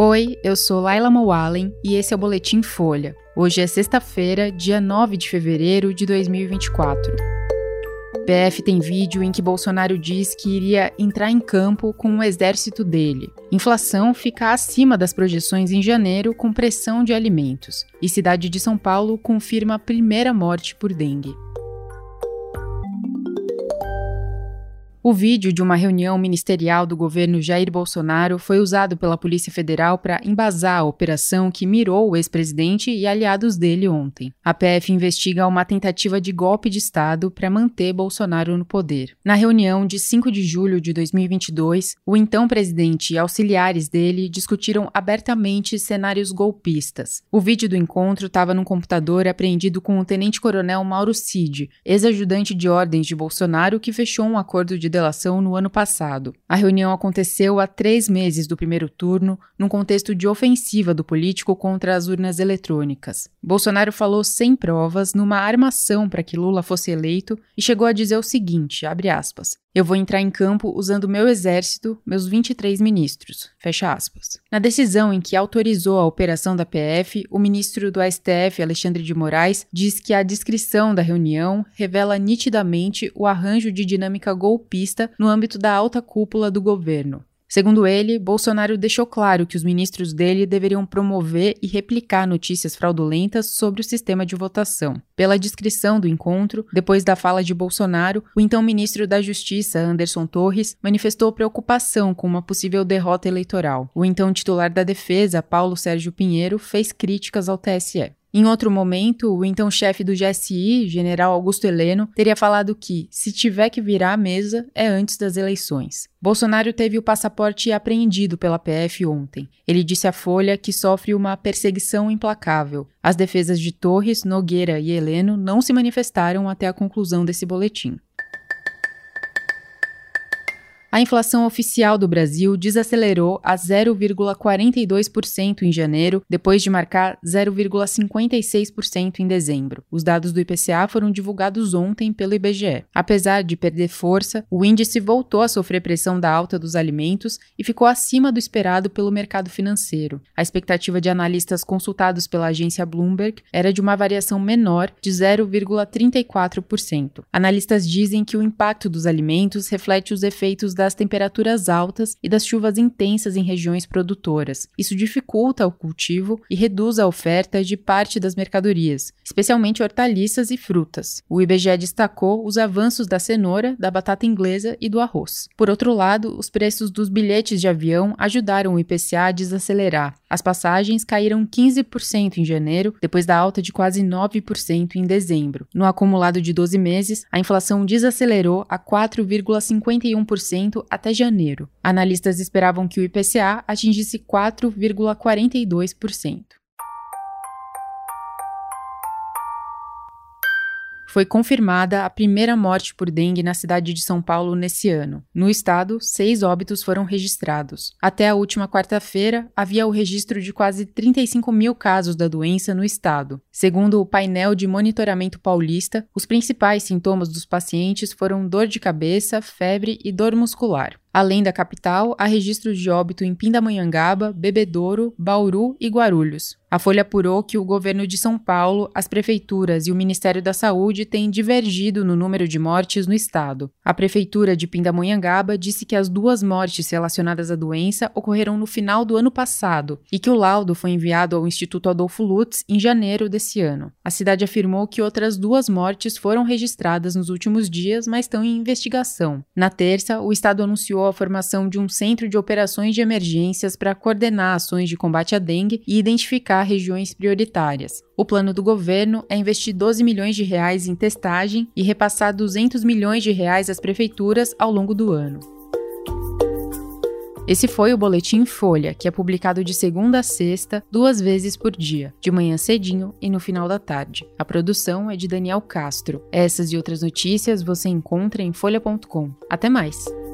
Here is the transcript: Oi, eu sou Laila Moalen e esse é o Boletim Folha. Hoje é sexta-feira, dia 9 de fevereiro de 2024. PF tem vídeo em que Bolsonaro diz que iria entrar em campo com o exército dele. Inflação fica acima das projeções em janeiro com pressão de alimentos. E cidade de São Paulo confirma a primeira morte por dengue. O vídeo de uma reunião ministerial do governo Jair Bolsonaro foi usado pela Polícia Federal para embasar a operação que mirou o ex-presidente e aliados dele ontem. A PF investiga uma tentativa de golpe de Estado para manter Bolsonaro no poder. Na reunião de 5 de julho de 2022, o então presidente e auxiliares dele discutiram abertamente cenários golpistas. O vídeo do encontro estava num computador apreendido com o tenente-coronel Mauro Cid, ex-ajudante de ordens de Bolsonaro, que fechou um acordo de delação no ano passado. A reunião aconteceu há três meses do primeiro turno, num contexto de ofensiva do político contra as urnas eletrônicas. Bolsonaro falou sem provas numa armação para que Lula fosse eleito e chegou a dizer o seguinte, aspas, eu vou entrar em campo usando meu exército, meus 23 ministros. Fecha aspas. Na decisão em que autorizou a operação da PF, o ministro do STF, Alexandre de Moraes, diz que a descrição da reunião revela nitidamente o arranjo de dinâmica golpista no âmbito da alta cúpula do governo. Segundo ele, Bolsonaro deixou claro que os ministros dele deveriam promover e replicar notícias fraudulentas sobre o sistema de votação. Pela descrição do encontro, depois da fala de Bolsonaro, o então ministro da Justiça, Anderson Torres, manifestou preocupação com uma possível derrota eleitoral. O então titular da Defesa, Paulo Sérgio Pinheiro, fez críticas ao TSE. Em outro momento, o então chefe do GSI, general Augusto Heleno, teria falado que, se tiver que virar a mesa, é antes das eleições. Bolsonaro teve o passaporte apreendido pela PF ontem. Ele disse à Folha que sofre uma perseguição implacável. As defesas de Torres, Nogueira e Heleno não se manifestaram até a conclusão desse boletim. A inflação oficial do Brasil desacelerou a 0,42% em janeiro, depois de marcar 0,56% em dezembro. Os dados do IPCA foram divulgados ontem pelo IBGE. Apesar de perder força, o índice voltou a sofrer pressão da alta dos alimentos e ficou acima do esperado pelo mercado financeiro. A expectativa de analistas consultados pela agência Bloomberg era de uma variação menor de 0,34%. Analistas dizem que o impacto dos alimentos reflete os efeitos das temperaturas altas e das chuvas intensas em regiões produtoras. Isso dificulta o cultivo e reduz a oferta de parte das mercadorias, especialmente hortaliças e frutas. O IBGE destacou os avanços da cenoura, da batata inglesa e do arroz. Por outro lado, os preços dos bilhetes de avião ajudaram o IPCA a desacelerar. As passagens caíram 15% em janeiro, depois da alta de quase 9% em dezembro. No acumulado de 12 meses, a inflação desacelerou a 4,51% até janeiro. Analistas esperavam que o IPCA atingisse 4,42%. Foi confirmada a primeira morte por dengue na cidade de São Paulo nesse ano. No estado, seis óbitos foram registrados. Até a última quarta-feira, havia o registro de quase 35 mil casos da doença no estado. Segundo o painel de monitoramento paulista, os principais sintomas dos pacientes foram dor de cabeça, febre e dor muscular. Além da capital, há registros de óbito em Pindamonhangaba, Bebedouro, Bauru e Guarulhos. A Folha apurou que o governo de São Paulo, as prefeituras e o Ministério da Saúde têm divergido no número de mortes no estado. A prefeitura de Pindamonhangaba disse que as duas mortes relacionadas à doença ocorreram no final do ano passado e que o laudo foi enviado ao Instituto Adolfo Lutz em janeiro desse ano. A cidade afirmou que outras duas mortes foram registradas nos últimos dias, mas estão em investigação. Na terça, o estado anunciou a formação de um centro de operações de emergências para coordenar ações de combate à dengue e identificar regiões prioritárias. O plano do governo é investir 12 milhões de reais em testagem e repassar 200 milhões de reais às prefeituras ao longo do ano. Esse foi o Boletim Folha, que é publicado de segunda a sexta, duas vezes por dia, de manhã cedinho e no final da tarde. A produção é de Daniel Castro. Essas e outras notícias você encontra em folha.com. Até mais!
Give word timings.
Oi, 0.00 0.38
eu 0.44 0.54
sou 0.54 0.80
Laila 0.80 1.10
Moalen 1.10 1.74
e 1.82 1.96
esse 1.96 2.14
é 2.14 2.16
o 2.16 2.18
Boletim 2.20 2.62
Folha. 2.62 3.16
Hoje 3.34 3.60
é 3.60 3.66
sexta-feira, 3.66 4.52
dia 4.52 4.80
9 4.80 5.16
de 5.16 5.28
fevereiro 5.28 5.92
de 5.92 6.06
2024. 6.06 7.16
PF 8.24 8.62
tem 8.62 8.78
vídeo 8.78 9.24
em 9.24 9.32
que 9.32 9.42
Bolsonaro 9.42 9.98
diz 9.98 10.36
que 10.36 10.56
iria 10.56 10.92
entrar 10.96 11.32
em 11.32 11.40
campo 11.40 11.92
com 11.92 12.18
o 12.18 12.22
exército 12.22 12.84
dele. 12.84 13.28
Inflação 13.50 14.14
fica 14.14 14.52
acima 14.52 14.96
das 14.96 15.12
projeções 15.12 15.72
em 15.72 15.82
janeiro 15.82 16.32
com 16.32 16.52
pressão 16.52 17.02
de 17.02 17.12
alimentos. 17.12 17.84
E 18.00 18.08
cidade 18.08 18.48
de 18.48 18.60
São 18.60 18.78
Paulo 18.78 19.18
confirma 19.18 19.74
a 19.74 19.80
primeira 19.80 20.32
morte 20.32 20.76
por 20.76 20.94
dengue. 20.94 21.34
O 25.08 25.12
vídeo 25.14 25.54
de 25.54 25.62
uma 25.62 25.74
reunião 25.74 26.18
ministerial 26.18 26.84
do 26.84 26.94
governo 26.94 27.40
Jair 27.40 27.72
Bolsonaro 27.72 28.38
foi 28.38 28.58
usado 28.58 28.94
pela 28.94 29.16
Polícia 29.16 29.50
Federal 29.50 29.96
para 29.96 30.20
embasar 30.22 30.80
a 30.80 30.84
operação 30.84 31.50
que 31.50 31.64
mirou 31.64 32.10
o 32.10 32.14
ex-presidente 32.14 32.90
e 32.90 33.06
aliados 33.06 33.56
dele 33.56 33.88
ontem. 33.88 34.34
A 34.44 34.52
PF 34.52 34.92
investiga 34.92 35.46
uma 35.46 35.64
tentativa 35.64 36.20
de 36.20 36.30
golpe 36.30 36.68
de 36.68 36.76
Estado 36.76 37.30
para 37.30 37.48
manter 37.48 37.94
Bolsonaro 37.94 38.58
no 38.58 38.66
poder. 38.66 39.16
Na 39.24 39.32
reunião 39.32 39.86
de 39.86 39.98
5 39.98 40.30
de 40.30 40.42
julho 40.42 40.78
de 40.78 40.92
2022, 40.92 41.94
o 42.04 42.14
então 42.14 42.46
presidente 42.46 43.14
e 43.14 43.18
auxiliares 43.18 43.88
dele 43.88 44.28
discutiram 44.28 44.90
abertamente 44.92 45.78
cenários 45.78 46.30
golpistas. 46.32 47.22
O 47.32 47.40
vídeo 47.40 47.66
do 47.66 47.76
encontro 47.76 48.26
estava 48.26 48.52
num 48.52 48.62
computador 48.62 49.26
apreendido 49.26 49.80
com 49.80 49.98
o 49.98 50.04
tenente-coronel 50.04 50.84
Mauro 50.84 51.14
Cid, 51.14 51.70
ex-ajudante 51.82 52.54
de 52.54 52.68
ordens 52.68 53.06
de 53.06 53.16
Bolsonaro, 53.16 53.80
que 53.80 53.90
fechou 53.90 54.26
um 54.26 54.36
acordo 54.36 54.78
de 54.78 54.97
delação 54.98 55.40
no 55.40 55.54
ano 55.54 55.70
passado. 55.70 56.34
A 56.48 56.56
reunião 56.56 56.92
aconteceu 56.92 57.60
há 57.60 57.66
três 57.66 58.08
meses 58.08 58.46
do 58.46 58.56
primeiro 58.56 58.88
turno, 58.88 59.38
num 59.58 59.68
contexto 59.68 60.14
de 60.14 60.26
ofensiva 60.26 60.92
do 60.92 61.04
político 61.04 61.54
contra 61.54 61.94
as 61.94 62.08
urnas 62.08 62.38
eletrônicas. 62.38 63.28
Bolsonaro 63.42 63.92
falou 63.92 64.24
sem 64.24 64.56
provas 64.56 65.14
numa 65.14 65.38
armação 65.38 66.08
para 66.08 66.22
que 66.22 66.36
Lula 66.36 66.62
fosse 66.62 66.90
eleito 66.90 67.38
e 67.56 67.62
chegou 67.62 67.86
a 67.86 67.92
dizer 67.92 68.16
o 68.16 68.22
seguinte, 68.22 68.84
aspas, 68.86 69.56
eu 69.78 69.84
vou 69.84 69.94
entrar 69.94 70.20
em 70.20 70.28
campo 70.28 70.72
usando 70.74 71.08
meu 71.08 71.28
exército, 71.28 71.96
meus 72.04 72.26
23 72.26 72.80
ministros. 72.80 73.48
Fecha 73.60 73.92
aspas. 73.92 74.40
Na 74.50 74.58
decisão 74.58 75.12
em 75.12 75.20
que 75.20 75.36
autorizou 75.36 76.00
a 76.00 76.04
operação 76.04 76.56
da 76.56 76.66
PF, 76.66 77.24
o 77.30 77.38
ministro 77.38 77.92
do 77.92 78.00
STF, 78.02 78.60
Alexandre 78.60 79.04
de 79.04 79.14
Moraes, 79.14 79.68
diz 79.72 80.00
que 80.00 80.12
a 80.12 80.24
descrição 80.24 80.92
da 80.92 81.00
reunião 81.00 81.64
revela 81.76 82.18
nitidamente 82.18 83.12
o 83.14 83.24
arranjo 83.24 83.70
de 83.70 83.84
dinâmica 83.84 84.34
golpista 84.34 85.12
no 85.16 85.28
âmbito 85.28 85.56
da 85.60 85.72
alta 85.72 86.02
cúpula 86.02 86.50
do 86.50 86.60
governo. 86.60 87.24
Segundo 87.48 87.86
ele, 87.86 88.18
Bolsonaro 88.18 88.76
deixou 88.76 89.06
claro 89.06 89.46
que 89.46 89.56
os 89.56 89.64
ministros 89.64 90.12
dele 90.12 90.44
deveriam 90.44 90.84
promover 90.84 91.56
e 91.62 91.66
replicar 91.66 92.26
notícias 92.26 92.76
fraudulentas 92.76 93.52
sobre 93.52 93.80
o 93.80 93.84
sistema 93.84 94.26
de 94.26 94.36
votação. 94.36 95.00
Pela 95.16 95.38
descrição 95.38 95.98
do 95.98 96.06
encontro, 96.06 96.66
depois 96.72 97.02
da 97.02 97.16
fala 97.16 97.42
de 97.42 97.54
Bolsonaro, 97.54 98.22
o 98.36 98.40
então 98.40 98.62
ministro 98.62 99.06
da 99.06 99.22
Justiça, 99.22 99.80
Anderson 99.80 100.26
Torres, 100.26 100.76
manifestou 100.82 101.32
preocupação 101.32 102.14
com 102.14 102.26
uma 102.26 102.42
possível 102.42 102.84
derrota 102.84 103.28
eleitoral. 103.28 103.90
O 103.94 104.04
então 104.04 104.30
titular 104.30 104.70
da 104.70 104.82
Defesa, 104.82 105.42
Paulo 105.42 105.74
Sérgio 105.74 106.12
Pinheiro, 106.12 106.58
fez 106.58 106.92
críticas 106.92 107.48
ao 107.48 107.56
TSE. 107.56 108.12
Em 108.38 108.46
outro 108.46 108.70
momento, 108.70 109.34
o 109.34 109.44
então 109.44 109.68
chefe 109.68 110.04
do 110.04 110.12
GSI, 110.12 110.86
general 110.86 111.32
Augusto 111.32 111.64
Heleno, 111.64 112.08
teria 112.14 112.36
falado 112.36 112.72
que, 112.72 113.08
se 113.10 113.32
tiver 113.32 113.68
que 113.68 113.82
virar 113.82 114.12
a 114.12 114.16
mesa, 114.16 114.64
é 114.76 114.86
antes 114.86 115.16
das 115.16 115.36
eleições. 115.36 116.08
Bolsonaro 116.22 116.72
teve 116.72 116.96
o 116.96 117.02
passaporte 117.02 117.72
apreendido 117.72 118.38
pela 118.38 118.56
PF 118.56 119.04
ontem. 119.04 119.48
Ele 119.66 119.82
disse 119.82 120.06
à 120.06 120.12
Folha 120.12 120.56
que 120.56 120.72
sofre 120.72 121.16
uma 121.16 121.36
perseguição 121.36 122.08
implacável. 122.08 122.86
As 123.02 123.16
defesas 123.16 123.58
de 123.58 123.72
Torres, 123.72 124.22
Nogueira 124.22 124.78
e 124.78 124.92
Heleno 124.92 125.36
não 125.36 125.60
se 125.60 125.72
manifestaram 125.72 126.48
até 126.48 126.68
a 126.68 126.72
conclusão 126.72 127.24
desse 127.24 127.44
boletim. 127.44 127.98
A 130.90 131.02
inflação 131.02 131.44
oficial 131.44 131.98
do 131.98 132.08
Brasil 132.08 132.56
desacelerou 132.56 133.38
a 133.44 133.54
0,42% 133.54 135.60
em 135.60 135.70
janeiro, 135.70 136.22
depois 136.30 136.62
de 136.62 136.70
marcar 136.70 137.18
0,56% 137.22 139.20
em 139.20 139.28
dezembro. 139.28 139.84
Os 139.90 140.02
dados 140.02 140.32
do 140.32 140.40
IPCA 140.40 140.88
foram 140.88 141.10
divulgados 141.10 141.74
ontem 141.74 142.10
pelo 142.10 142.32
IBGE. 142.32 142.86
Apesar 142.94 143.42
de 143.42 143.54
perder 143.54 143.88
força, 143.88 144.46
o 144.50 144.64
índice 144.64 144.98
voltou 144.98 145.42
a 145.42 145.48
sofrer 145.48 145.82
pressão 145.82 146.18
da 146.18 146.30
alta 146.30 146.58
dos 146.58 146.74
alimentos 146.74 147.38
e 147.58 147.64
ficou 147.64 147.86
acima 147.86 148.32
do 148.32 148.38
esperado 148.38 148.88
pelo 148.88 149.12
mercado 149.12 149.50
financeiro. 149.50 150.22
A 150.34 150.40
expectativa 150.40 151.02
de 151.02 151.10
analistas 151.10 151.62
consultados 151.62 152.26
pela 152.26 152.46
agência 152.46 152.86
Bloomberg 152.86 153.42
era 153.52 153.74
de 153.74 153.82
uma 153.82 153.94
variação 153.94 154.40
menor 154.40 154.90
de 155.02 155.10
0,34%. 155.10 157.24
Analistas 157.30 157.86
dizem 157.86 158.24
que 158.24 158.38
o 158.38 158.42
impacto 158.42 158.88
dos 158.88 159.04
alimentos 159.04 159.68
reflete 159.68 160.14
os 160.14 160.22
efeitos 160.22 160.77
das 160.78 160.94
temperaturas 160.94 161.68
altas 161.68 162.16
e 162.22 162.28
das 162.28 162.46
chuvas 162.46 162.78
intensas 162.78 163.36
em 163.36 163.42
regiões 163.42 163.84
produtoras. 163.84 164.68
Isso 164.78 164.94
dificulta 164.94 165.66
o 165.66 165.72
cultivo 165.72 166.40
e 166.48 166.54
reduz 166.54 167.00
a 167.00 167.06
oferta 167.06 167.64
de 167.64 167.76
parte 167.76 168.20
das 168.20 168.36
mercadorias, 168.36 169.12
especialmente 169.24 169.82
hortaliças 169.82 170.52
e 170.52 170.56
frutas. 170.56 171.20
O 171.28 171.42
IBGE 171.42 171.76
destacou 171.76 172.46
os 172.46 172.56
avanços 172.56 173.08
da 173.08 173.18
cenoura, 173.18 173.76
da 173.76 173.90
batata 173.90 174.24
inglesa 174.24 174.76
e 174.80 174.88
do 174.88 175.00
arroz. 175.00 175.48
Por 175.56 175.68
outro 175.68 175.92
lado, 175.92 176.38
os 176.38 176.48
preços 176.48 176.92
dos 176.92 177.08
bilhetes 177.08 177.60
de 177.60 177.66
avião 177.66 178.14
ajudaram 178.16 178.74
o 178.74 178.78
IPCA 178.78 179.24
a 179.26 179.32
desacelerar. 179.32 180.14
As 180.28 180.42
passagens 180.42 181.04
caíram 181.04 181.46
15% 181.46 182.38
em 182.38 182.44
janeiro, 182.44 182.92
depois 183.00 183.24
da 183.24 183.36
alta 183.36 183.62
de 183.62 183.72
quase 183.72 184.02
9% 184.02 184.96
em 184.96 185.04
dezembro. 185.04 185.68
No 185.74 185.84
acumulado 185.84 186.42
de 186.42 186.52
12 186.52 186.76
meses, 186.76 187.24
a 187.32 187.38
inflação 187.38 187.86
desacelerou 187.86 188.66
a 188.68 188.76
4,51% 188.78 190.84
até 190.90 191.14
janeiro. 191.14 191.66
Analistas 191.82 192.38
esperavam 192.40 192.86
que 192.86 193.00
o 193.00 193.04
IPCA 193.04 193.64
atingisse 193.66 194.18
4,42%. 194.18 196.57
Foi 201.18 201.26
confirmada 201.26 202.04
a 202.04 202.10
primeira 202.10 202.56
morte 202.56 202.94
por 202.94 203.10
dengue 203.10 203.42
na 203.42 203.52
cidade 203.52 203.92
de 203.92 204.02
São 204.02 204.22
Paulo 204.22 204.54
nesse 204.54 204.88
ano. 204.88 205.24
No 205.34 205.50
estado, 205.50 205.98
seis 206.00 206.44
óbitos 206.44 206.80
foram 206.80 207.02
registrados. 207.02 207.92
Até 208.00 208.28
a 208.28 208.36
última 208.36 208.68
quarta-feira, 208.68 209.50
havia 209.56 209.84
o 209.84 209.90
registro 209.90 210.40
de 210.40 210.52
quase 210.52 210.86
35 210.86 211.50
mil 211.50 211.74
casos 211.74 212.14
da 212.14 212.28
doença 212.28 212.72
no 212.72 212.84
estado. 212.84 213.42
Segundo 213.50 214.00
o 214.00 214.06
painel 214.06 214.54
de 214.54 214.68
monitoramento 214.68 215.40
paulista, 215.40 216.06
os 216.14 216.24
principais 216.24 216.84
sintomas 216.84 217.28
dos 217.28 217.44
pacientes 217.44 218.12
foram 218.12 218.46
dor 218.46 218.68
de 218.68 218.78
cabeça, 218.78 219.42
febre 219.42 219.98
e 220.04 220.12
dor 220.12 220.36
muscular. 220.36 221.00
Além 221.12 221.42
da 221.42 221.52
capital, 221.52 222.14
há 222.16 222.26
registros 222.26 222.78
de 222.78 222.88
óbito 222.88 223.24
em 223.24 223.34
Pindamonhangaba, 223.34 224.32
Bebedouro, 224.32 225.12
Bauru 225.18 225.76
e 225.80 225.88
Guarulhos. 225.88 226.56
A 226.70 226.78
Folha 226.78 227.00
apurou 227.00 227.42
que 227.42 227.56
o 227.56 227.64
governo 227.64 228.06
de 228.06 228.18
São 228.18 228.38
Paulo, 228.38 228.90
as 228.94 229.08
prefeituras 229.08 229.86
e 229.86 229.92
o 229.92 229.94
Ministério 229.94 230.42
da 230.42 230.52
Saúde 230.52 231.06
têm 231.06 231.30
divergido 231.30 232.04
no 232.04 232.14
número 232.14 232.46
de 232.46 232.58
mortes 232.58 233.06
no 233.06 233.14
estado. 233.14 233.70
A 233.82 233.94
prefeitura 233.94 234.54
de 234.54 234.66
Pindamonhangaba 234.66 235.56
disse 235.56 235.86
que 235.86 235.96
as 235.96 236.10
duas 236.10 236.42
mortes 236.42 236.90
relacionadas 236.90 237.50
à 237.50 237.56
doença 237.56 238.12
ocorreram 238.14 238.58
no 238.58 238.66
final 238.66 239.02
do 239.02 239.16
ano 239.16 239.30
passado 239.30 239.98
e 240.12 240.18
que 240.18 240.28
o 240.28 240.34
laudo 240.34 240.74
foi 240.74 240.90
enviado 240.90 241.36
ao 241.36 241.46
Instituto 241.46 241.88
Adolfo 241.88 242.22
Lutz 242.22 242.62
em 242.68 242.78
janeiro 242.78 243.30
desse 243.30 243.62
ano. 243.62 243.90
A 244.04 244.10
cidade 244.10 244.44
afirmou 244.44 244.86
que 244.86 245.00
outras 245.00 245.38
duas 245.38 245.70
mortes 245.70 246.18
foram 246.18 246.44
registradas 246.44 247.14
nos 247.14 247.30
últimos 247.30 247.70
dias, 247.70 248.06
mas 248.06 248.26
estão 248.26 248.44
em 248.44 248.58
investigação. 248.58 249.42
Na 249.56 249.70
terça, 249.70 250.20
o 250.20 250.30
estado 250.32 250.62
anunciou 250.62 251.06
a 251.06 251.14
formação 251.14 251.66
de 251.66 251.78
um 251.78 251.88
centro 251.88 252.28
de 252.28 252.36
operações 252.36 252.94
de 252.94 253.00
emergências 253.00 253.74
para 253.74 253.94
coordenar 253.94 254.56
ações 254.56 254.86
de 254.86 254.98
combate 254.98 255.34
à 255.34 255.38
dengue 255.38 255.82
e 255.86 255.98
identificar 255.98 256.57
regiões 256.62 257.14
prioritárias. 257.14 258.02
O 258.16 258.24
plano 258.24 258.52
do 258.52 258.62
governo 258.62 259.24
é 259.28 259.36
investir 259.36 259.74
12 259.74 260.02
milhões 260.02 260.36
de 260.36 260.44
reais 260.44 260.86
em 260.86 260.94
testagem 260.94 261.68
e 261.74 261.82
repassar 261.82 262.34
200 262.34 262.84
milhões 262.84 263.22
de 263.22 263.30
reais 263.30 263.70
às 263.70 263.80
prefeituras 263.80 264.54
ao 264.58 264.70
longo 264.70 264.94
do 264.94 265.12
ano. 265.12 265.40
Esse 267.48 267.66
foi 267.66 267.94
o 267.94 267.96
Boletim 267.96 268.44
Folha, 268.44 268.92
que 268.92 269.08
é 269.08 269.10
publicado 269.10 269.64
de 269.64 269.72
segunda 269.72 270.18
a 270.18 270.22
sexta, 270.22 270.84
duas 270.90 271.18
vezes 271.18 271.56
por 271.56 271.74
dia, 271.74 272.12
de 272.20 272.30
manhã 272.30 272.58
cedinho 272.58 273.14
e 273.22 273.30
no 273.30 273.40
final 273.40 273.66
da 273.66 273.78
tarde. 273.78 274.28
A 274.38 274.44
produção 274.44 275.10
é 275.10 275.16
de 275.16 275.26
Daniel 275.26 275.62
Castro. 275.62 276.22
Essas 276.30 276.70
e 276.72 276.76
outras 276.76 277.00
notícias 277.00 277.62
você 277.62 277.88
encontra 277.88 278.42
em 278.42 278.52
folha.com. 278.52 279.30
Até 279.48 279.70
mais! 279.70 280.27